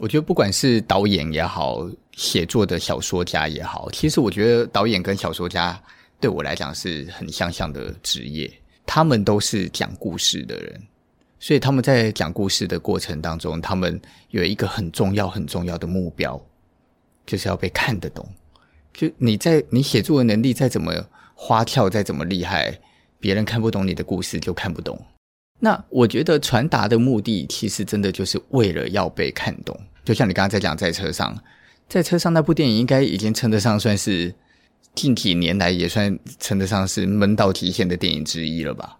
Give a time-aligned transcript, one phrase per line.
[0.00, 5.78] 我觉得不管是导演也好，写作的小说家也好，其实我觉得导演跟小说家
[6.18, 8.50] 对我来讲是很相像的职业。
[8.86, 10.80] 他们都是讲故事的人，
[11.38, 14.00] 所以他们在讲故事的过程当中，他们
[14.30, 16.40] 有一个很重要、很重要的目标，
[17.26, 18.26] 就是要被看得懂。
[18.94, 20.94] 就你在你写作的能力再怎么
[21.34, 22.74] 花俏，再怎么厉害，
[23.20, 24.98] 别人看不懂你的故事就看不懂。
[25.62, 29.78] 那我觉得传达的目的，其实真的就是为了要被看懂。
[30.04, 31.42] 就像你刚刚在讲，在车上，
[31.88, 34.34] 在车上那部电影，应该已经称得上算是
[34.94, 38.98] 近几年来也算称得上是闷到极限的电影之一了吧？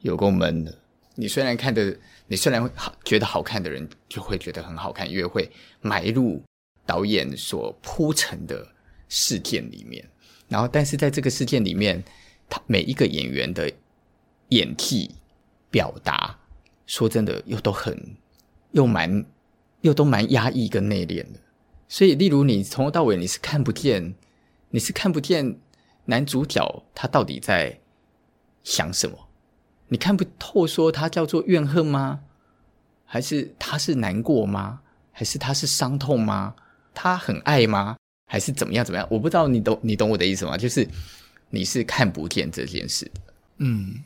[0.00, 0.78] 有够闷的。
[1.14, 5.50] 你虽然看的，你虽然好觉得好看的人，就会觉得很好看，因为会
[5.80, 6.42] 埋入
[6.86, 8.66] 导演所铺陈的
[9.08, 10.04] 事件里面。
[10.48, 12.02] 然后，但是在这个事件里面，
[12.48, 13.70] 他每一个演员的
[14.48, 15.10] 演技。
[15.72, 16.38] 表达
[16.86, 17.98] 说真的，又都很
[18.72, 19.24] 又蛮
[19.82, 21.38] 又都蛮压抑跟内敛的。
[21.86, 24.14] 所以，例如你从头到尾你是看不见，
[24.70, 25.60] 你是看不见
[26.06, 27.78] 男主角他到底在
[28.64, 29.28] 想什么，
[29.88, 32.20] 你看不透，说他叫做怨恨吗？
[33.04, 34.80] 还是他是难过吗？
[35.10, 36.54] 还是他是伤痛吗？
[36.94, 37.96] 他很爱吗？
[38.26, 39.06] 还是怎么样怎么样？
[39.10, 40.56] 我不知道你懂你懂我的意思吗？
[40.56, 40.88] 就是
[41.50, 43.20] 你是看不见这件事的，
[43.58, 44.02] 嗯。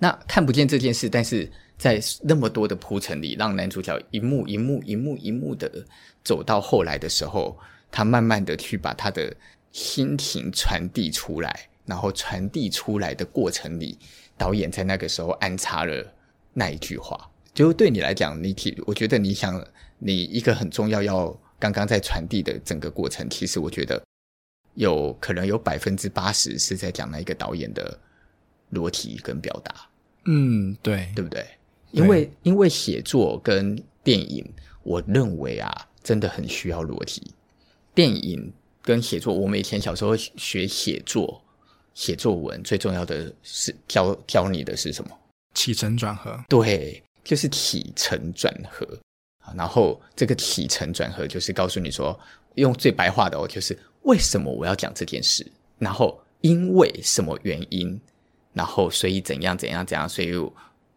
[0.00, 5.84] 那看不见这件事，但是在那么多的铺陈里，让男主角一幕一幕、一幕一幕的
[6.22, 7.58] 走到后来的时候，
[7.90, 9.34] 他慢慢的去把他的
[9.72, 13.98] 心情传递出来，然后传递出来的过程里，
[14.36, 16.14] 导演在那个时候安插了
[16.54, 19.60] 那一句话，就对你来讲，你体，我觉得你想，
[19.98, 24.00] 你一个很重要要刚刚在传递的整个过程，其实我觉得
[24.74, 27.98] 有可能有百分之八十是在讲那一个导演的。
[28.72, 29.74] 逻辑跟表达，
[30.26, 31.46] 嗯，对，对不对？
[31.90, 34.44] 因为因为写作跟电影，
[34.82, 37.32] 我认为啊，真的很需要逻辑。
[37.94, 41.42] 电影跟写作，我们以前小时候学写作、
[41.94, 45.10] 写作文，最重要的是教教你的是什么？
[45.54, 46.38] 起承转合。
[46.46, 48.86] 对，就是起承转合。
[49.56, 52.18] 然后这个起承转合，就是告诉你说，
[52.56, 57.98] 用最白话的哦，就是为什么我要讲这件事，然后因为什么原因。
[58.52, 60.32] 然后，所以怎样怎样怎样，所以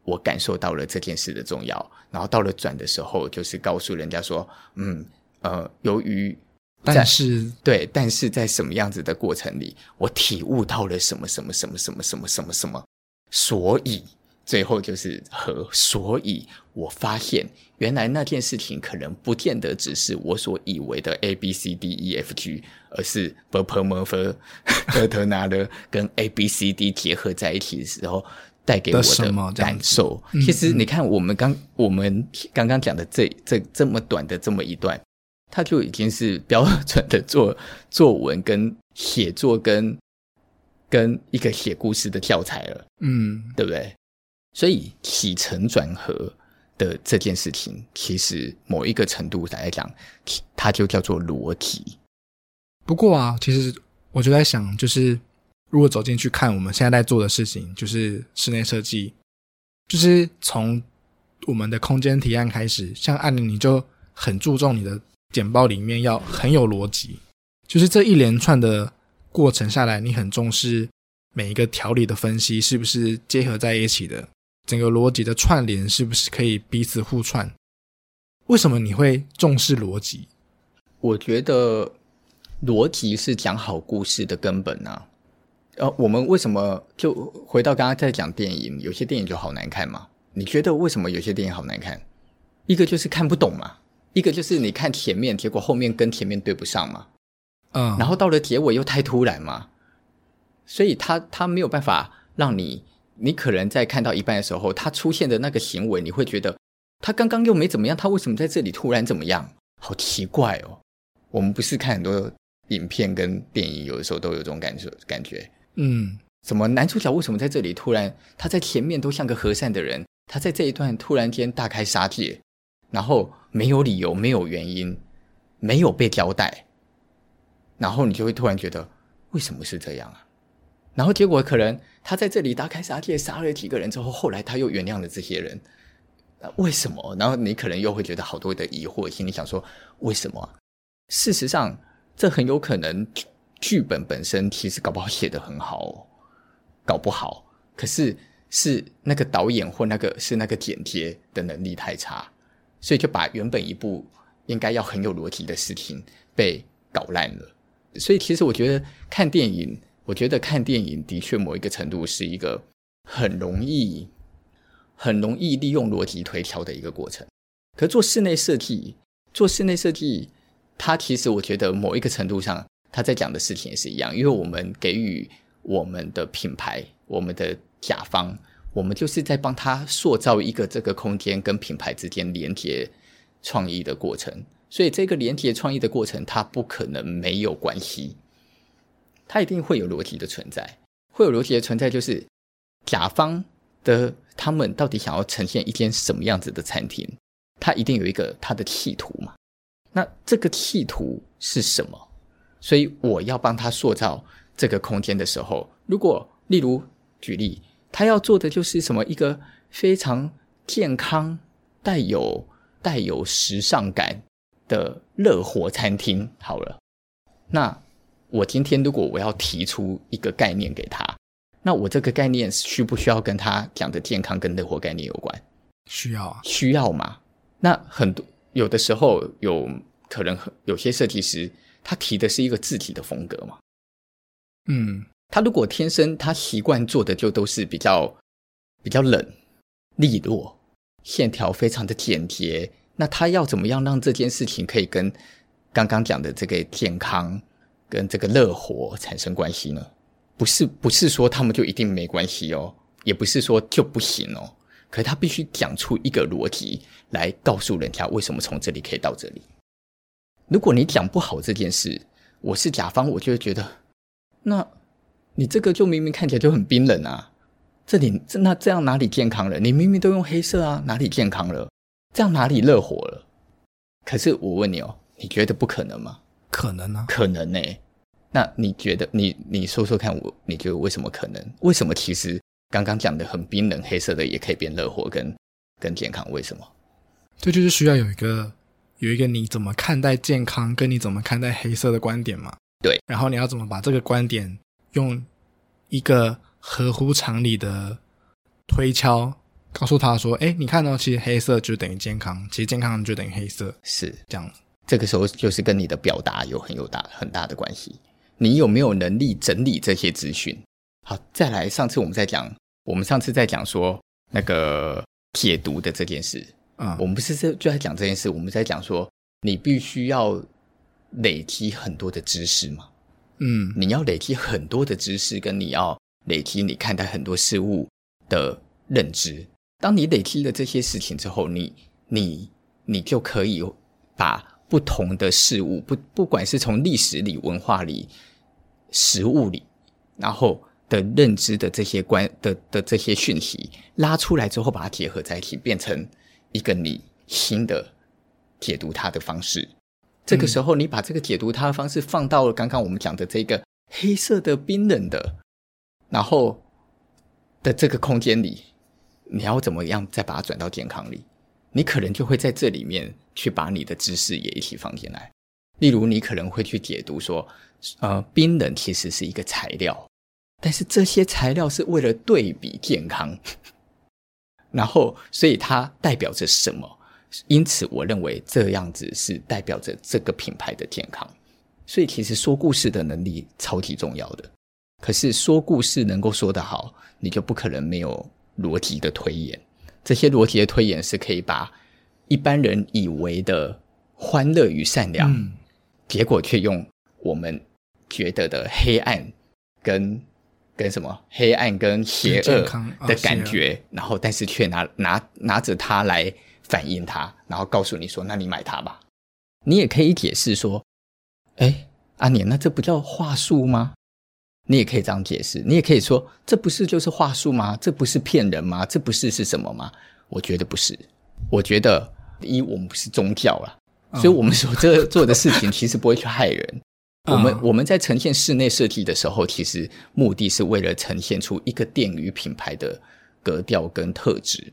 [0.04, 1.92] 我感受到了这件事的重要。
[2.10, 5.06] 然后到了转的时候，就是告诉人家说，嗯，
[5.42, 6.38] 呃，由于
[6.84, 12.84] 但是对，但是在什么样子的过程里，我体悟到了什么什么什么什么什么什么什么，
[13.30, 14.04] 所以。
[14.46, 17.48] 最后就是和，所以我发现，
[17.78, 24.36] 原来那件事情可能不见得只是我所以为的 A B C D E F G，而是 b p m f
[24.94, 28.26] 德特纳的跟 A B C D 结合在一起的时候
[28.66, 30.22] 带给我的感受。
[30.46, 35.00] 其实你看，我们刚我们刚刚讲的这这这么短的这么一段，
[35.50, 37.56] 它就已经是标准的作
[37.90, 39.98] 作文跟写作跟
[40.90, 42.86] 跟一个写故事的教材了。
[43.00, 43.94] 嗯，对不对？
[44.54, 46.32] 所以起承转合
[46.78, 49.90] 的这件事情，其实某一个程度来讲，
[50.56, 51.98] 它就叫做逻辑。
[52.86, 53.74] 不过啊，其实
[54.12, 55.18] 我就在想，就是
[55.70, 59.14] 如果走进去看我们现在在做的事情，就是室内设计，
[59.88, 60.82] 就是从
[61.48, 63.84] 我们的空间提案开始，像按理你就
[64.14, 65.00] 很注重你的
[65.34, 67.20] 简报里面要很有逻辑，
[67.68, 68.92] 就是这一连串的
[69.32, 70.90] 过程下来，你很重视
[71.34, 74.28] 每一个条理的分析是不是结合在一起的。
[74.66, 77.54] 整个逻辑的串联是不是可以彼此互串？
[78.48, 80.28] 为什么你会重视逻辑？
[81.00, 81.92] 我觉得
[82.66, 85.08] 逻辑是讲好故事的根本啊。
[85.78, 87.14] 呃，我们为什么就
[87.48, 88.80] 回到刚刚在讲电影？
[88.82, 90.08] 有些电影就好难看嘛？
[90.34, 92.02] 你觉得为什么有些电影好难看？
[92.66, 93.78] 一个就是看不懂嘛，
[94.14, 97.08] 一个就是你看前面，结果后面跟前面对不上嘛。
[97.72, 99.70] 嗯，然后到了结尾又太突然嘛，
[100.66, 102.84] 所以他他没有办法让你。
[103.16, 106.58] 你可能在看到一半的时候，他出现的那个行为，你会觉得
[107.00, 109.48] 他刚刚又没怎么样，他为什么在这里突然怎么样？
[109.80, 110.80] 好奇怪哦！
[111.32, 112.32] 我们不是看很多
[112.68, 115.50] 影片跟电影，有的时候都有这种感受感觉。
[115.76, 118.16] 嗯，怎么男主角为什么在这里突然？
[118.38, 122.40] 他在前面都像个和善的人，他在这一段突然间大开杀戒，
[122.92, 124.96] 然后没有理由、没有原因、
[125.60, 126.66] 没有被交代，
[127.78, 128.88] 然后你就会突然觉得
[129.32, 130.26] 为什么是这样啊？
[130.94, 135.60] 然后结果可能他在这里大开杀戒杀了几个人之后，后来他又原谅了这些人，
[136.58, 137.16] 为什么？
[137.20, 139.64] 然后你可能又会觉得好多的疑惑，心里想说
[140.00, 140.50] 为什么？
[141.10, 141.78] 事实上，
[142.16, 143.06] 这很有可能
[143.60, 146.08] 剧本本身其实搞不好写得很好，
[146.86, 147.46] 搞不好，
[147.76, 148.18] 可是
[148.50, 152.28] 是那个导演或那个是那个剪接的能力太差，
[152.80, 154.06] 所以就把原本一部
[154.48, 156.04] 应该要很有逻辑的事情
[156.36, 157.56] 被搞烂了。
[157.96, 162.62] 所以，其实我觉得看电影，我觉得看电影的确某一个程度是一个
[163.10, 164.08] 很容易、
[164.96, 167.26] 很容易利用逻辑推敲的一个过程。
[167.78, 168.96] 可做室内设计，
[169.34, 170.30] 做室内设计，
[170.78, 175.30] 它其实我觉得某一个程度上，它在讲的事情也是一样，因为我们给予
[175.62, 178.38] 我们的品牌、我们的甲方，
[178.74, 182.90] 我们就是在帮他塑造一个这个空间跟品牌之间连接
[183.42, 184.44] 创意的过程。
[184.70, 188.16] 所以这个连接创意的过程，它不可能没有关系，
[189.32, 190.78] 它一定会有逻辑的存在。
[191.14, 192.22] 会有逻辑的存在，就是
[192.86, 193.42] 甲方
[193.82, 197.08] 的他们到底想要呈现一间什么样子的餐厅，
[197.62, 199.34] 它一定有一个它的企图嘛。
[199.94, 202.10] 那这个企图是什么？
[202.60, 204.22] 所以我要帮他塑造
[204.58, 206.84] 这个空间的时候，如果例如
[207.22, 209.40] 举例，他要做的就是什么一个
[209.70, 210.30] 非常
[210.68, 211.40] 健康、
[211.82, 212.46] 带有
[212.82, 214.24] 带有时尚感。
[214.68, 216.80] 的乐活餐厅好了，
[217.50, 217.84] 那
[218.32, 221.06] 我今天如果我要提出一个概念给他，
[221.62, 225.44] 那我这个概念需不需要跟他讲的健康跟乐活概念有关？
[225.90, 227.20] 需要啊，需要吗？
[227.60, 229.70] 那很多有的时候有
[230.10, 231.52] 可能有些设计师
[231.84, 233.60] 他提的是一个自体的风格嘛，
[234.70, 238.16] 嗯，他如果天生他习惯做的就都是比较
[238.82, 239.34] 比较冷、
[239.98, 240.58] 利落、
[241.04, 242.72] 线条非常的简洁。
[242.96, 245.12] 那他要怎么样让这件事情可以跟
[245.74, 247.42] 刚刚讲的这个健康
[247.92, 249.86] 跟这个热火产生关系呢？
[250.38, 252.74] 不是，不是说他们就一定没关系哦，
[253.04, 254.50] 也不是说就不行哦。
[254.90, 259.42] 可是他必须讲出一个逻辑来告诉人家为什么从这里可以到这里。
[260.48, 262.02] 如果你讲不好这件事，
[262.40, 263.70] 我是甲方，我就会觉得，
[264.44, 264.66] 那
[265.36, 267.32] 你这个就明明看起来就很冰冷啊，
[267.86, 269.60] 这里这那这样哪里健康了？
[269.60, 271.70] 你明明都用黑色啊，哪里健康了？
[272.16, 273.28] 这样哪里热火了？
[274.06, 276.20] 可是我问你哦，你觉得不可能吗？
[276.52, 277.82] 可能啊，可能呢、欸。
[278.30, 281.44] 那你觉得，你你说说看，我你觉得为什么可能？
[281.62, 285.36] 为什么其实刚刚讲的很冰冷黑色的也可以变热火跟
[285.80, 286.30] 跟健康？
[286.32, 286.68] 为什么？
[287.38, 288.52] 这就是需要有一个
[289.00, 292.56] 有一个你怎么看待健康，跟你怎么看待黑色的观点嘛？
[292.84, 293.00] 对。
[293.08, 294.60] 然后你要怎么把这个观点
[294.92, 295.26] 用
[295.90, 297.98] 一个合乎常理的
[298.68, 299.34] 推敲？
[299.74, 304.52] 告诉他说：“哎，你看到，其实黑色就等于健康，其实健康就等于黑色，是这样。
[304.88, 307.96] 这个时候就是跟你的表达有很有大很大的关系。
[308.38, 310.58] 你有没有能力整理这些资讯？
[311.08, 312.52] 好，再来，上次我们在讲，
[312.86, 316.46] 我们上次在讲说那个解读的这件事
[316.76, 319.10] 啊，嗯、我们不是就在讲这件事，我们在讲说
[319.42, 320.42] 你必须要
[321.12, 322.90] 累积很多的知识嘛，
[323.40, 327.88] 嗯，你要累积很多的知识，跟你要累积你看待很多事物
[328.28, 329.46] 的认知。”
[329.82, 331.74] 当你累积了这些事情之后，你
[332.08, 332.50] 你
[332.86, 333.64] 你就可以
[334.16, 338.08] 把不同的事物，不不管是从历史里、文化里、
[338.90, 339.64] 实物里，
[340.16, 346.08] 然后的认知的这些关的的这些讯息拉出来之后，把它结合在一起，变成
[346.54, 347.94] 一个你新的
[348.62, 349.68] 解读它的方式。
[350.26, 355.36] 这个时候，你把这个解读它的方式放到了刚刚我们讲的这个黑色的、冰冷的，
[356.08, 356.64] 然后
[357.62, 358.64] 的这个空间里。
[359.34, 361.24] 你要怎么样再把它转到健康里？
[361.72, 365.32] 你可能就会在这里面去把你的知识也一起放进来。
[365.80, 367.48] 例如，你可能会去解读说，
[368.00, 370.08] 呃，冰冷其实是一个材料，
[370.62, 373.38] 但是这些材料是为了对比健康，
[374.72, 377.00] 然后所以它代表着什么？
[377.48, 381.28] 因此，我认为这样子是代表着这个品牌的健康。
[381.88, 384.50] 所以，其实说故事的能力超级重要的。
[385.02, 388.30] 可是，说故事能够说得好，你就不可能没有。
[388.58, 389.60] 逻辑的推演，
[390.04, 391.72] 这些逻辑的推演是可以把
[392.28, 393.80] 一般人以为的
[394.16, 395.54] 欢乐与善良，嗯、
[396.08, 396.86] 结果却用
[397.20, 397.60] 我们
[398.10, 399.32] 觉得的黑暗
[399.84, 400.22] 跟
[400.76, 402.62] 跟什么黑暗跟邪恶
[403.08, 409.00] 的感觉，哦、然后但是却拿拿拿着它来反映它，然后告诉你说：“那你买它吧。”
[409.66, 410.84] 你也可以解释说
[411.58, 413.94] ：“哎，阿年，那这不叫话术吗？”
[414.72, 417.78] 你也可以这样解释，你也可以说，这不是就是话术吗？
[417.82, 418.86] 这不是骗人吗？
[418.86, 419.92] 这不是是什么吗？
[420.30, 420.98] 我觉得不是，
[421.50, 422.10] 我觉得
[422.40, 423.78] 第一，我们不是宗教啦，
[424.12, 426.82] 嗯、所以我们所这做的事情其实不会去害人。
[427.28, 432.98] 嗯、我们我们在呈现室内设计的时候，其实目的是为了呈现出一个店与品牌的
[433.44, 434.72] 格调跟特质。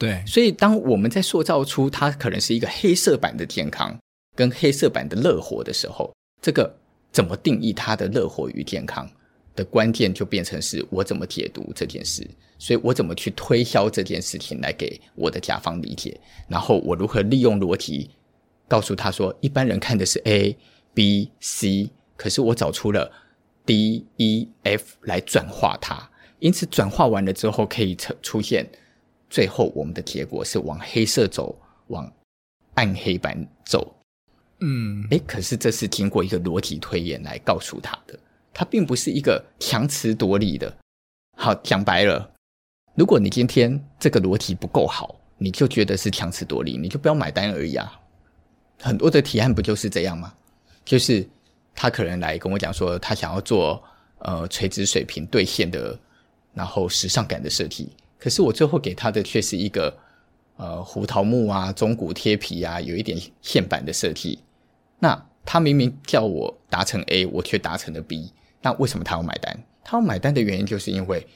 [0.00, 3.96] 对，所以当我们在塑造出它可能是一个黑色版的健康
[4.34, 6.12] 跟黑色版的乐活的时候，
[6.42, 6.81] 这个。
[7.12, 9.08] 怎么定义它的乐活与健康
[9.54, 12.26] 的关键，就变成是我怎么解读这件事，
[12.58, 18.10] 所以我怎么去推销这件事情来给我的甲方理解，然后我如何利用逻辑
[18.66, 20.56] 告诉他说，一般人看的是 A、
[20.94, 23.12] B、C，可是我找出了
[23.66, 28.66] D、E、F 来转化它，因此转化完了之后，可以出出现
[29.28, 31.54] 最后我们的结果是往黑色走，
[31.88, 32.10] 往
[32.74, 33.94] 暗黑版走。
[34.64, 38.16] 嗯，诶，可是这是经过一个逻辑推演来告诉他的，
[38.54, 40.72] 它并不是一个强词夺理的。
[41.36, 42.30] 好，讲白了，
[42.94, 48.00] 如果你今天这个逻辑不够好，你就觉得是强词夺理，你就不要买单而已啊。
[48.80, 50.32] 很多的提案不就是这样吗？
[50.84, 51.28] 就是
[51.74, 53.82] 他可能来跟我讲说，他想要做
[54.18, 55.98] 呃垂直水平对线的，
[56.54, 59.92] 然后时尚感的设计，可是我最后给他的却是一个
[60.56, 64.38] 呃胡桃木啊、中古贴皮啊，有一点线板的设计。
[65.02, 69.64] 那他明明叫我达成 A，我却达成了 B，那为什么他要买单？
[69.82, 71.26] 他要买单的原因就是因为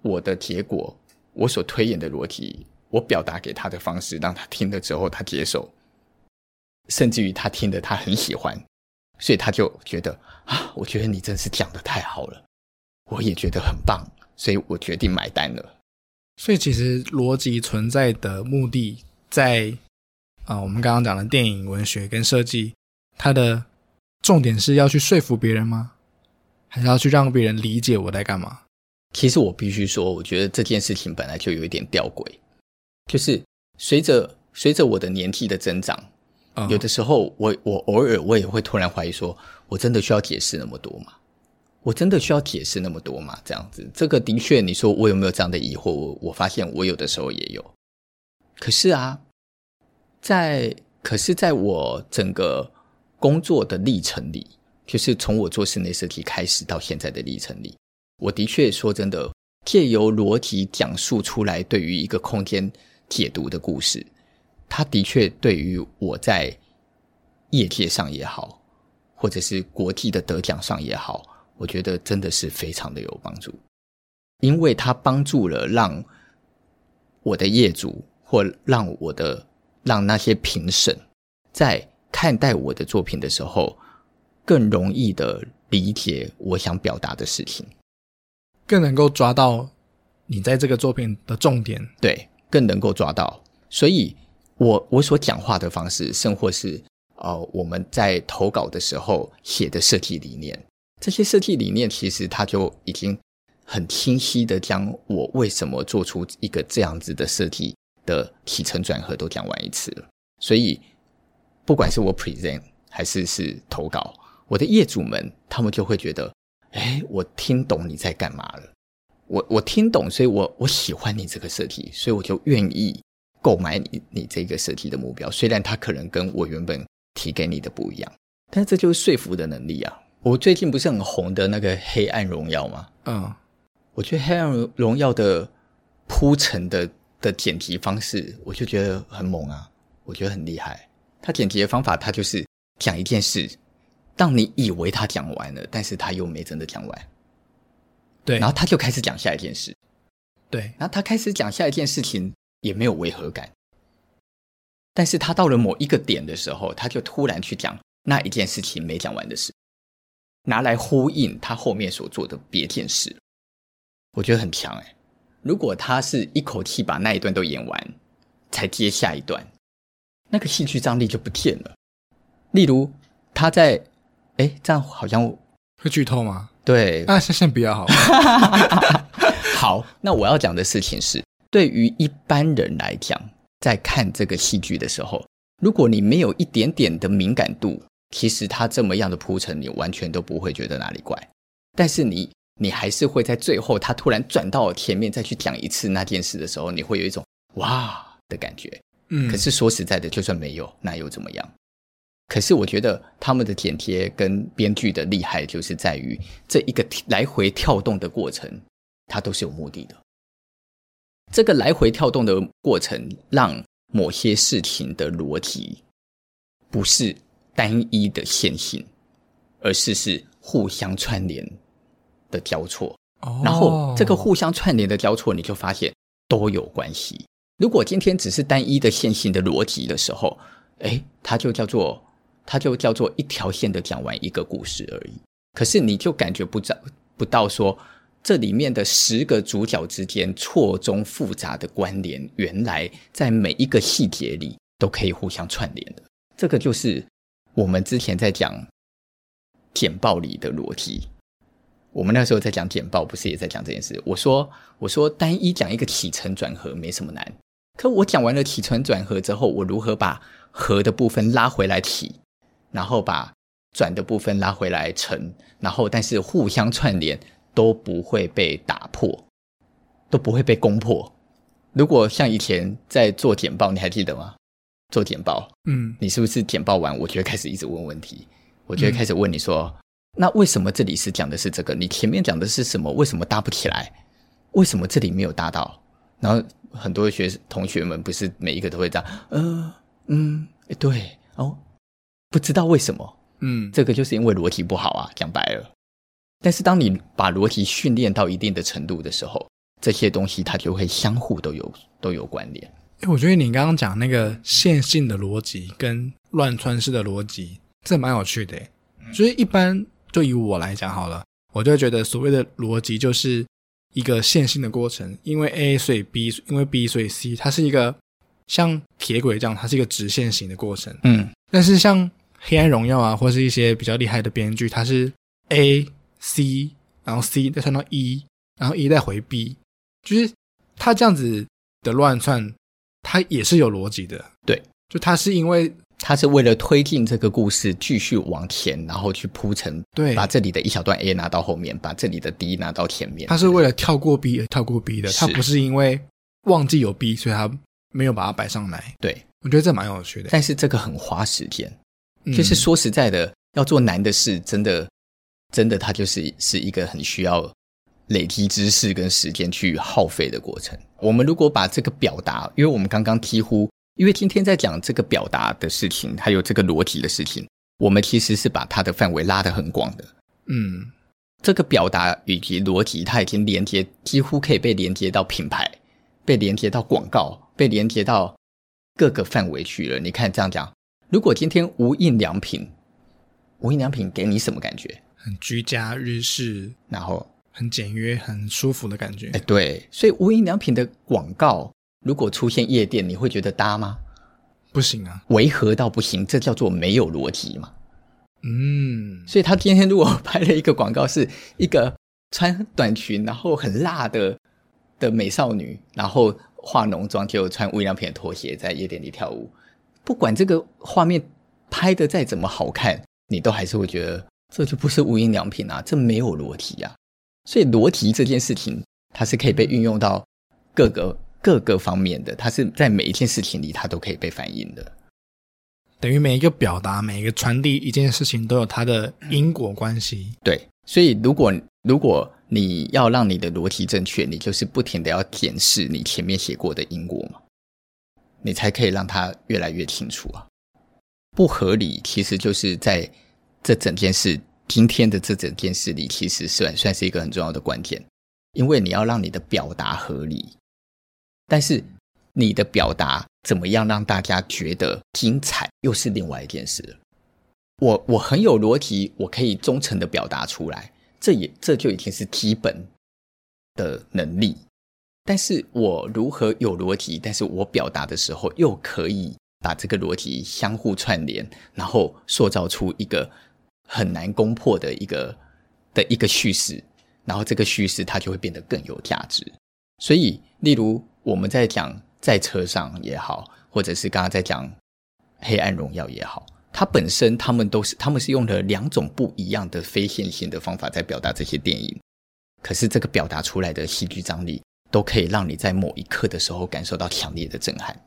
[0.00, 0.96] 我的结果，
[1.32, 5.68] 我所推演的逻辑，我表达给他的方式，让他听了之后他接受，
[6.88, 8.56] 甚至于他听了他很喜欢，
[9.18, 12.44] 所以他就觉得啊，我觉得你真是讲的太好了，
[13.10, 15.74] 我也觉得很棒，所以我决定买单了。
[16.36, 19.76] 所以其实逻辑存在的目的在
[20.44, 22.72] 啊、我们刚刚讲的电影、文学跟设计。
[23.16, 23.64] 它的
[24.22, 25.92] 重点是要去说服别人吗？
[26.68, 28.62] 还是要去让别人理解我在干嘛？
[29.12, 32.26] 其实我必须说，我觉得这件事情本来就有一点吊诡，
[33.06, 33.40] 就是
[33.78, 35.96] 随着随着我的年纪的增长，
[36.54, 41.12] 嗯、有的时候我我偶尔我也会突然怀疑说，我真的需要解释那么多吗？
[41.84, 43.38] 我真的需要解释那么多吗？
[43.44, 45.92] 这样子，这个的确，你说我有没有这样的疑惑？
[45.92, 47.64] 我我发现我有的时候也有。
[48.58, 49.20] 可是啊，
[50.20, 52.72] 在可是在我整个。
[53.24, 54.46] 工作的历程里，
[54.86, 57.74] 就是从我做室内设计开始到现在的历程里，
[58.18, 59.32] 我的确说真的，
[59.64, 62.70] 借由逻辑讲述出来对于一个空间
[63.08, 64.06] 解读的故事，
[64.68, 66.54] 它的确对于我在
[67.48, 68.60] 业界上也好，
[69.14, 71.24] 或者是国际的得奖上也好，
[71.56, 73.50] 我觉得真的是非常的有帮助，
[74.40, 76.04] 因为它帮助了让
[77.22, 79.46] 我的业主或让我的
[79.82, 80.94] 让那些评审
[81.54, 81.88] 在。
[82.16, 83.76] 看待我的作品的时候，
[84.44, 87.66] 更容易的理解我想表达的事情，
[88.68, 89.68] 更能够抓到
[90.26, 91.84] 你在这个作品的重点。
[92.00, 93.42] 对，更能够抓到。
[93.68, 94.14] 所以
[94.58, 96.80] 我我所讲话的方式，甚或是
[97.16, 100.56] 呃我们在投稿的时候写的设计理念，
[101.00, 103.18] 这些设计理念其实它就已经
[103.64, 107.74] 很清晰的将我为什么做出一个这样子的设计
[108.06, 110.06] 的起承转合都讲完一次了。
[110.38, 110.80] 所以。
[111.64, 114.14] 不管是我 present 还是是投稿，
[114.46, 116.32] 我的业主们他们就会觉得，
[116.72, 118.72] 哎，我听懂你在干嘛了，
[119.26, 123.00] 我我听懂，所以我我喜欢你这个设计，所以我就愿意
[123.40, 128.12] 购买你你这个设计的目标，虽然它可能跟我原本提给你的不一样，
[128.50, 130.00] 但是这就是说服的能力啊。
[130.22, 132.88] 我最近不是很红的那个《黑暗荣耀》吗？
[133.04, 133.34] 嗯，
[133.92, 135.46] 我觉得《黑暗荣耀》的
[136.06, 136.88] 铺陈的
[137.20, 139.70] 的剪辑方式，我就觉得很猛啊，
[140.04, 140.88] 我觉得很厉害。
[141.24, 142.46] 他剪辑的方法，他就是
[142.78, 143.50] 讲一件事，
[144.14, 147.08] 当你以为他讲完了，但是他又没真的讲完。
[148.26, 149.74] 对，然后他就开始讲下一件事。
[150.50, 153.50] 对，然后他开始讲下一件事情，也没有违和感。
[154.92, 159.50] 但是他到了某一个点的时候，他就突然去讲那一件事情没讲完的事，
[160.42, 163.16] 拿来呼应他后面所做的别件事。
[164.14, 164.94] 我觉得很强哎！
[165.40, 167.94] 如果他是一口气把那一段都演完，
[168.50, 169.42] 才接下一段。
[170.34, 171.70] 那个戏剧张力就不见了。
[172.50, 172.90] 例如，
[173.32, 173.80] 他在，
[174.38, 175.24] 哎，这样好像
[175.80, 176.50] 会剧透吗？
[176.64, 177.86] 对，啊，先先不要好。
[179.54, 181.22] 好，那我要讲的事情是，
[181.52, 183.16] 对于一般人来讲，
[183.60, 185.24] 在看这个戏剧的时候，
[185.62, 191.16] 如果你没有一点点的敏感度，其实他这么样的铺陈，你完全都不会觉得哪里怪。
[191.76, 192.28] 但是你，
[192.60, 197.24] 你还是会在最后，他突然转到前面再去讲一次那件事的时候，你会有一种
[197.54, 198.80] 哇的感觉。
[199.14, 201.54] 嗯，可是说实在的，就算没有，那又怎么样？
[202.26, 206.18] 可是我觉得他们的剪贴跟编剧的厉害，就是在于
[206.48, 208.50] 这一个来回跳动的过程，
[209.06, 209.94] 它都是有目的的。
[211.32, 215.78] 这个来回跳动的过程，让某些事情的逻辑
[216.70, 217.14] 不是
[217.54, 218.84] 单一的线性，
[219.60, 221.46] 而是是互相串联
[222.30, 222.98] 的交错。
[223.20, 225.94] 哦，然后这个互相串联的交错，你就发现
[226.26, 227.24] 都有关系。
[227.58, 230.36] 如果今天只是单一的线性的逻辑的时候，
[230.78, 232.02] 诶，它就叫做
[232.44, 235.12] 它就叫做一条线的讲完一个故事而已。
[235.52, 236.76] 可是你就感觉不着
[237.16, 237.78] 不到说
[238.24, 246.02] 这里面的十个主角之间错综复杂的关联，原来在每一个细节里都可以互相串联的。
[246.36, 247.04] 这个就是
[247.54, 248.66] 我们之前在讲
[249.72, 251.02] 简报里的逻辑。
[251.92, 254.02] 我们那时候在讲简报，不是也在讲这件事？
[254.04, 257.32] 我说，我说单一讲一个起承转合没什么难，
[257.78, 262.14] 可我讲完了起承转合之后，我如何把合的部分拉回来起，
[262.70, 263.32] 然后把
[263.72, 267.18] 转的部分拉回来承，然后但是互相串联
[267.52, 269.24] 都不会被打破，
[270.08, 271.12] 都不会被攻破。
[271.72, 274.34] 如果像以前在做简报，你还记得吗？
[274.92, 278.28] 做简报，嗯，你是不是简报完，我就会开始一直问问题，
[278.66, 279.72] 我就会开始问你说。
[279.76, 279.80] 嗯
[280.16, 281.74] 那为什么这里是讲的是这个？
[281.74, 282.88] 你前面讲的是什么？
[282.92, 283.92] 为什么搭不起来？
[284.52, 285.82] 为什么这里没有搭到？
[286.20, 286.40] 然后
[286.74, 289.74] 很多学同学们不是每一个都会这样，呃，
[290.08, 290.46] 嗯，
[290.78, 291.56] 对，哦，
[292.30, 295.70] 不知道为什么，嗯，这个就是因为逻辑不好啊，讲白了。
[296.42, 299.48] 但是当你把逻辑训练到一定的程度的时候，
[299.80, 302.72] 这些东西它就会相互都有都有关联。
[303.00, 308.60] 哎，我觉得你刚刚讲那个线性的逻辑跟乱穿式的逻辑，这蛮有趣的。
[309.12, 309.84] 所以一般。
[310.12, 313.44] 就以我来讲好了，我就觉得所谓的逻辑就是
[313.94, 317.96] 一个线性的过程，因为 A 所以 B，因为 B 所以 C，它是一个
[318.46, 320.94] 像铁轨这样，它是一个直线型的过程。
[321.04, 321.98] 嗯，但是像
[322.38, 325.10] 《黑暗荣耀》啊，或是一些比较厉害的编剧，它是
[325.48, 325.86] A
[326.18, 326.70] C，
[327.04, 328.24] 然后 C 再算到 E，
[328.60, 329.56] 然后 E 再回 B，
[330.02, 330.30] 就是
[330.76, 331.46] 它这样子
[331.82, 332.54] 的乱窜，
[333.02, 334.32] 它也是有逻辑的。
[334.88, 335.72] 对，就他是因为。
[336.06, 343.28] 他是为了推进这个故事继续往前，然后去铺陈，对，把这里的一小段 A 拿到后面，把这里的 D 拿到前面。
[343.28, 345.98] 他是为了跳过 B 而跳过 B 的，他不是因为
[346.42, 347.50] 忘记有 B，所以他
[347.92, 348.94] 没有把它摆上来。
[349.00, 350.28] 对，我觉得这蛮有趣的。
[350.30, 351.72] 但是这个很花时间，
[352.24, 354.86] 嗯、就是说实在的，要做难的事，真的，
[355.54, 357.50] 真的，它就是是一个很需要
[358.08, 360.78] 累积知识跟时间去耗费的过程。
[360.98, 363.70] 我们如果把这个表达，因为我们刚刚几乎。
[363.96, 370.04] 因为今天在讲这个表达的事情，还有这个逻辑的事情，我们其实是把它的范围拉得很广的。
[370.46, 370.90] 嗯，
[371.42, 375.70] 这个表达以及逻辑，它已经连接，几乎可以被连接到品牌，
[376.24, 378.36] 被连接到广告，被连接到
[378.96, 380.00] 各个范围去了。
[380.00, 380.72] 你看这样讲，
[381.08, 382.68] 如果今天无印良品，
[383.60, 385.02] 无印良品给你什么感觉？
[385.14, 389.30] 很居家日式，然后很简约、很舒服的感觉。
[389.34, 391.70] 哎，对，所以无印良品的广告。
[392.04, 393.98] 如果出现夜店，你会觉得搭吗？
[394.72, 397.72] 不行啊，违和到不行，这叫做没有逻辑嘛。
[398.42, 401.94] 嗯，所以他今天如果拍了一个广告，是一个
[402.32, 404.36] 穿短裙然后很辣的
[404.98, 409.48] 的美少女，然后化浓妆就穿无印良品的拖鞋在夜店里跳舞，
[410.04, 411.24] 不管这个画面
[411.70, 416.92] 拍的再怎么好看，你都还是会觉得这就不是无印良品啊，这没有逻辑啊。
[417.48, 418.82] 所以裸体这件事情，
[419.14, 420.26] 它是可以被运用到
[420.74, 421.16] 各个。
[421.44, 424.92] 各个方面的，它是在每一件事情里，它都可以被反映的。
[426.00, 430.32] 等于每一个表达、每一个传递一件事情，都有它的因果关系。
[430.42, 431.52] 对，所以如果
[431.82, 437.42] 如果你要让你的逻辑正确，你就是不停的要检视你前面写过的因果嘛，
[438.42, 440.46] 你才可以让它越来越清楚啊。
[441.36, 443.10] 不合理，其实就是在
[443.62, 448.02] 这整件事，今天的这整件事里，其实算算是一个很重要的关键，
[448.54, 450.56] 因为你要让你的表达合理。
[451.46, 451.82] 但是
[452.32, 456.96] 你的表达怎么样让大家觉得精彩，又是另外一件事。
[457.78, 462.86] 我我很有逻辑，我可以忠诚的表达出来，这也这就已经是基本
[463.74, 464.56] 的能力。
[465.24, 473.30] 但是我如何有逻辑，但是我表达的时候又可以把这个逻辑相互串联，然后塑造出一个
[473.88, 475.36] 很难攻破的一个
[475.92, 476.82] 的一个叙事，
[477.24, 479.52] 然后这个叙事它就会变得更有价值。
[479.98, 481.04] 所以，例如。
[481.24, 484.68] 我们在讲在车上也好，或者是刚刚在讲
[485.38, 491.98] 《黑暗荣耀》也好，它本身他们都是他们是用了两种不一样的非线性的方法在表达这些电影，
[492.62, 497.98] 可是这个表达出来的戏剧张力，都可以让你在某一刻的时候感受到强烈的震撼。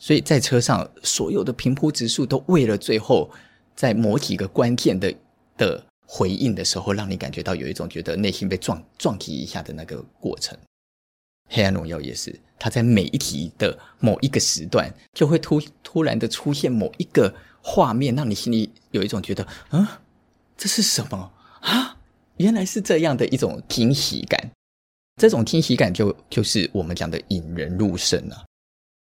[0.00, 3.28] 所以在车上所有的平铺直述，都为了最后
[3.74, 5.12] 在某几个关键的
[5.56, 10.56] 的回应的时候，让你感觉到有一种觉得内心被撞撞击一下的那个过程。
[11.48, 19.86] 黑暗荣耀也是，它在每一集的某一个时段，就会突突然的出现某一个画面，让你心里有一种觉得，嗯，
[20.56, 21.96] 这是什么啊？
[22.36, 24.50] 原来是这样的一种惊喜感。
[25.16, 28.44] 这种惊喜感就就是我们讲的引人入胜啊。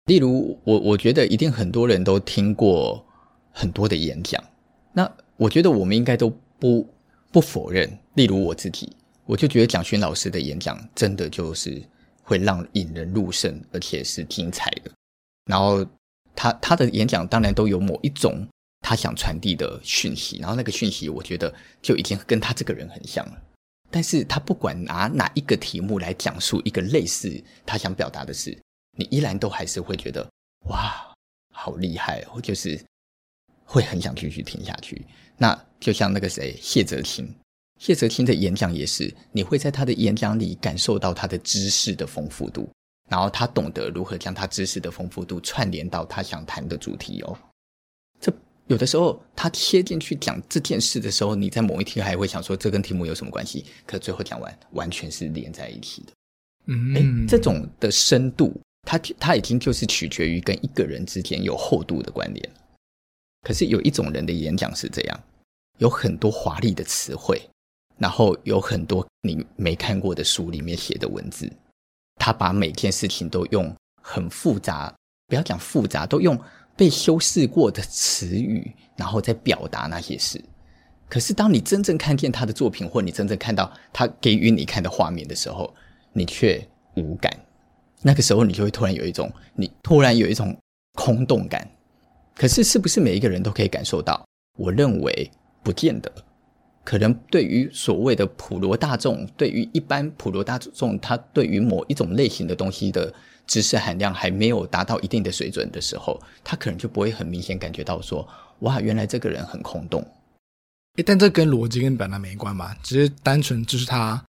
[0.07, 3.05] 例如，我我觉得一定很多人都听过
[3.53, 4.43] 很多的演讲，
[4.93, 6.89] 那我觉得我们应该都不
[7.31, 7.89] 不否认。
[8.15, 8.91] 例如我自己，
[9.27, 11.81] 我就觉得蒋勋老师的演讲真的就是。
[12.31, 14.91] 会让引人入胜，而且是精彩的。
[15.47, 15.85] 然后
[16.37, 18.47] 他他的演讲当然都有某一种
[18.83, 23.43] 他想传递的讯息，然后那个讯息我觉得就已经跟他这个人很像了。
[23.91, 28.57] 但是他不管拿哪一个题目来讲述一个类似他想表达的事，
[28.97, 30.25] 你依然都还是会觉得
[30.69, 31.13] 哇，
[31.53, 32.81] 好厉害哦，就是
[33.65, 35.05] 会很想继续听下去。
[35.37, 37.29] 那就像那个谁谢哲青。
[37.81, 42.69] 谢哲青的演讲也是，你会在他的演讲里感受到他的知识的丰富度，
[43.09, 47.39] 然后他懂得如何将他知识的丰富度串联到他想谈的主题哦。
[48.21, 48.31] 这
[48.67, 53.65] 有的时候他切进去讲这件事的时候，你在某一天还会想说这跟题目有什么关系？
[53.87, 56.13] 可最后讲完，完全是连在一起的。
[56.67, 62.51] 嗯，哎，这种的深度，他他已经就是取决于跟一个人之间有厚度的关联。
[63.41, 65.21] 可是有一种人的演讲是这样，
[65.79, 67.41] 有很多华丽的词汇。
[68.01, 71.49] 然后有很多你没看过的书里面写的文字，
[72.17, 74.93] 他把每件事情都用很复杂，
[75.29, 76.37] 不要讲复杂，都用
[76.75, 80.43] 被修饰过的词语，然后再表达那些事。
[81.11, 85.75] 可是当你真正看见他的作品，或你真正看到他给予你看的画面的时候，
[86.15, 87.31] 你却无感。
[88.01, 90.57] 那个时候，你就会突然有一种，你突然有一种
[90.95, 91.69] 空洞感。
[92.35, 94.25] 可是，是不是每一个人都可以感受到？
[94.57, 95.31] 我认为
[95.63, 96.11] 不见得。
[96.85, 103.13] 可能对于所谓的普罗大众，对于一般普罗大众，他对于某一种类型的东西的
[103.47, 108.27] 知识含量还没有达到一定的水准的时候，他可能就不会很明显感觉到说，
[108.61, 110.05] 哇，原来这个人很空洞。
[110.97, 112.77] 诶，但这跟逻辑跟表达没关吧？
[112.83, 114.25] 只是单纯就是他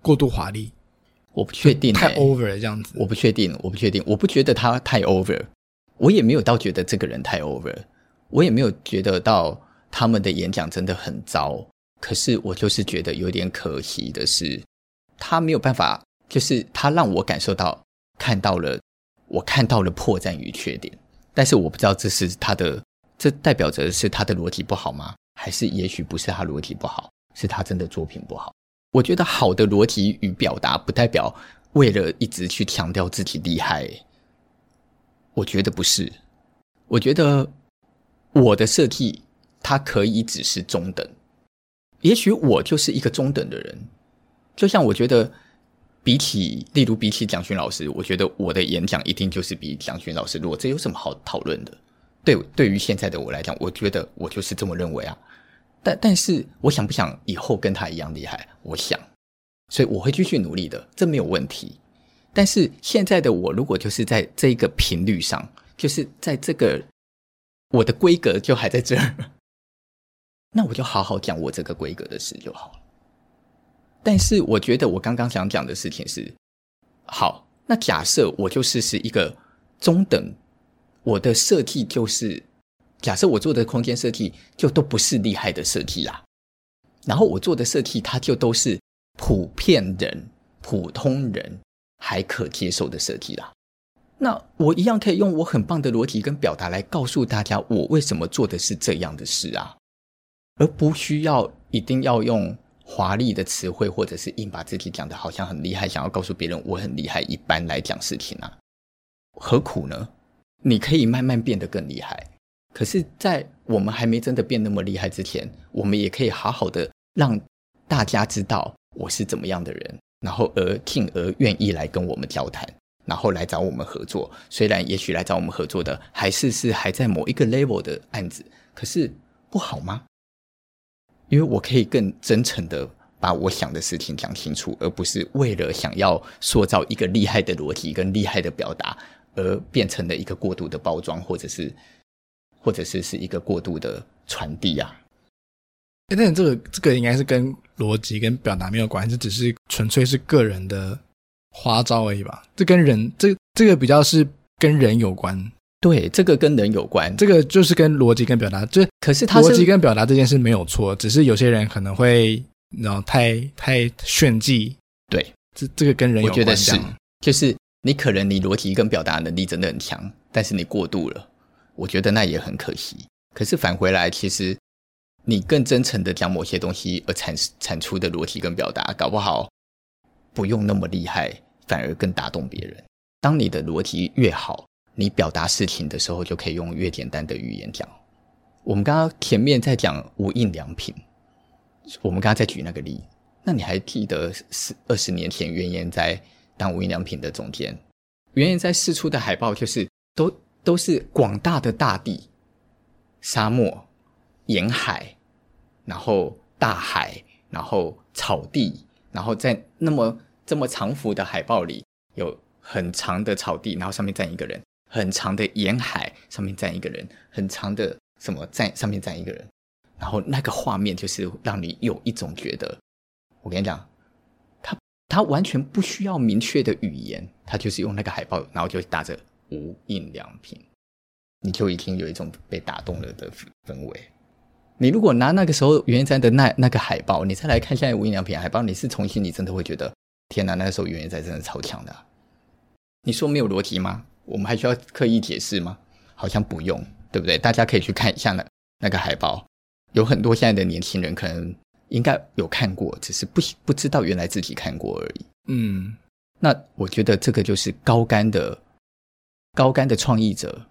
[0.00, 0.72] 过度华丽。
[1.34, 2.92] 我不确定，太 over 了这样子。
[2.94, 5.40] 我不确定，我不确定，我不觉得他太 over，
[5.96, 7.74] 我也没有到觉得这个人太 over，
[8.28, 9.58] 我也没有觉得到
[9.90, 11.66] 他们的演讲真的很糟。
[12.02, 14.60] 可是我就是觉得有点可惜的是，
[15.16, 17.80] 他没有办法，就是他让我感受到
[18.18, 18.76] 看到了，
[19.28, 20.92] 我看到了破绽与缺点。
[21.32, 22.82] 但是我不知道这是他的，
[23.16, 25.14] 这代表着是他的逻辑不好吗？
[25.40, 28.52] 还是也许不是他逻辑不好，是他真的作品不好？
[28.90, 31.32] 我觉得好的逻辑与表达不代表
[31.74, 33.88] 为了一直去强调自己厉害。
[35.34, 36.12] 我觉得不是，
[36.88, 37.48] 我觉得
[38.32, 39.22] 我的设计
[39.62, 41.08] 它可以只是中等。
[42.02, 43.78] 也许我就是一个中等的人，
[44.54, 45.32] 就像我觉得，
[46.04, 51.72] 比起例如比起蒋勋老师，我觉得我的演讲一定就是比蒋勋老师弱，这有什么好讨论的？
[52.24, 55.16] 对，对于现在的我来讲，我觉得我就是这么认为啊。
[55.82, 58.46] 但但是，我想不想以后跟他一样厉害？
[58.62, 58.98] 我想，
[59.70, 61.78] 所以我会继续努力的，这没有问题。
[62.32, 66.80] 但是现在的我，如果就是在这个频率上，就是在这个
[67.70, 69.14] 我的规格就还在这儿。
[70.52, 72.78] 那我就好好讲我这个规格的事就好了。
[74.02, 76.32] 但是我觉得我刚刚想讲的事情是，
[77.06, 79.34] 好，那假设我就是是一个
[79.80, 80.32] 中等，
[81.02, 82.42] 我的设计就是，
[83.00, 86.22] 假设我做的空间设计就都不是厉害的设计啦，
[87.06, 88.78] 然后我做的设计它就都是
[89.18, 90.28] 普遍人、
[90.60, 91.58] 普通人
[91.98, 93.52] 还可接受的设计啦。
[94.18, 99.76] 那我一样可以用我很棒的逻辑跟表达来告诉大家，我为什么做的是这样的事啊。
[100.56, 108.58] 而不需要一定要用华丽的词汇，或者是硬把自己讲的好像很厉害，想要告诉别人我很厉害一般来讲事情啊，
[109.38, 110.08] 何苦呢？
[110.62, 112.28] 你可以慢慢变得更厉害。
[112.74, 117.38] 可是，在我们还没真的变那么厉害之前，我们也可以好好的让
[117.88, 122.66] 大家知道我是怎么样的人，然后而进而愿意来跟我们交谈，
[123.04, 124.30] 然后来找我们合作。
[124.48, 129.12] 虽然也许来找我们合作的还是是还在某一个 level 的案子，可是
[129.50, 130.02] 不好吗？
[131.32, 132.86] 因为我可以更真诚的
[133.18, 138.94] 把我想的事情讲清楚，而不是为了想要塑造一个厉害的逻辑跟厉害的表达，
[139.34, 141.72] 而变成了一个过度的包装，或者是，
[142.60, 145.00] 或者是是一个过度的传递啊。
[146.08, 150.98] 哎，但这个这个应该是跟逻辑跟表达没有关系，只是纯粹是个人的
[151.52, 152.42] 花招而已吧？
[152.54, 155.50] 这跟人这这个比较是跟人有关。
[155.82, 162.40] 对，这个跟人有关，这个就是跟逻辑跟表达，就可是他是逻辑跟表达这件事没有错，只是有些人可能会
[162.80, 164.76] 然后太太炫技，
[165.10, 166.78] 对，这这个跟人有关，我觉得是，
[167.18, 171.28] 就是你可能你逻辑跟表达能力真的很强，但是你过度了，
[171.74, 172.96] 我觉得那也很可惜。
[173.34, 174.56] 可是返回来，其实
[175.24, 179.50] 你更真诚的讲某些东西而产产出的逻辑跟表达，搞不好
[180.32, 181.32] 不用那么厉害，
[181.66, 182.76] 反而更打动别人。
[183.20, 184.64] 当你的逻辑越好。
[184.94, 187.88] 你表达事情的时候，就可以用越简单的语言讲。
[188.64, 190.94] 我们刚刚前面在讲无印良品，
[192.00, 193.02] 我们刚刚在举那个例，
[193.42, 196.20] 那你还记得十二十年前原研在
[196.56, 197.76] 当无印良品的总监，
[198.34, 202.28] 原研在释出的海报就是都都是广大的大地、
[203.20, 203.88] 沙漠、
[204.46, 205.16] 沿海，
[205.84, 214.60] 然后大海，然后草地，然后在那么这么长幅的海报里，有很长的草地，然后上面站一个人；
[214.92, 219.42] 很长的沿海，上面站一个人；很长的什么站上面站一个人。
[219.98, 222.78] 然后那个画面就是让你有一种觉得，
[223.40, 223.88] 我跟你讲，
[224.62, 224.76] 他
[225.08, 229.18] 他完全不需要明确的语言，他就是用那个海报，然后就打着
[229.50, 230.60] 无印良品，
[231.40, 233.30] 你就已经有一种被打动了的
[233.66, 234.00] 氛围。
[234.76, 239.90] 你如果拿那个时候圆圆在的那那个海报，你再来看现在无印良品海报，你是重新你真的会觉得，
[240.28, 241.96] 天哪，那个时候圆圆在真的超强的。
[243.04, 244.04] 你说没有逻辑吗？
[244.24, 245.78] 我们还需要刻意解释吗？
[246.14, 247.36] 好像不用，对不对？
[247.36, 248.46] 大家可以去看一下那
[248.78, 249.44] 那个海报。
[249.92, 251.54] 有很多现在的年轻人可能
[251.88, 255.26] 应该有看过，只是不不知道原来自己看过而已。
[255.48, 255.96] 嗯，
[256.38, 258.56] 那我觉得这个就是高干的
[259.52, 260.64] 高干的创意者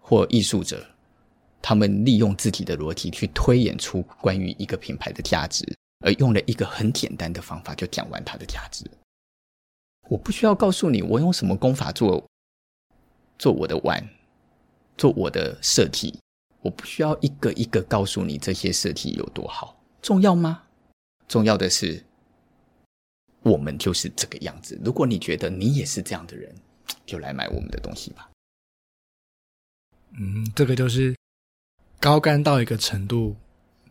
[0.00, 0.86] 或艺术者，
[1.60, 5.64] 他们利用自己的逻辑去推演出关于一个品牌的价值，
[6.04, 8.84] 而用了一个很简单的方法就讲完它的价值。
[10.08, 12.24] 我不需要告诉你我用什么功法做
[13.38, 14.08] 做我的碗，
[14.96, 16.18] 做我的设计。
[16.62, 20.62] 我不需要一个一个告诉你这些设计有多好，重要吗？
[21.28, 22.02] 重要的是，
[23.42, 24.80] 我们就是这个样子。
[24.82, 26.54] 如果你觉得你也是这样的人，
[27.04, 28.30] 就来买我们的东西吧。
[30.12, 31.14] 嗯，这个就是
[32.00, 33.36] 高干到一个程度，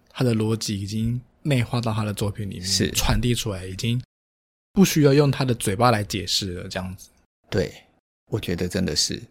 [0.10, 4.02] 他的逻辑已经内化到他的作品里面，是传递出来，已经
[4.72, 6.68] 不需要用他的嘴巴来解释了。
[6.68, 7.10] 这样子，
[7.52, 7.84] 对，
[8.32, 9.22] 我觉得真的是。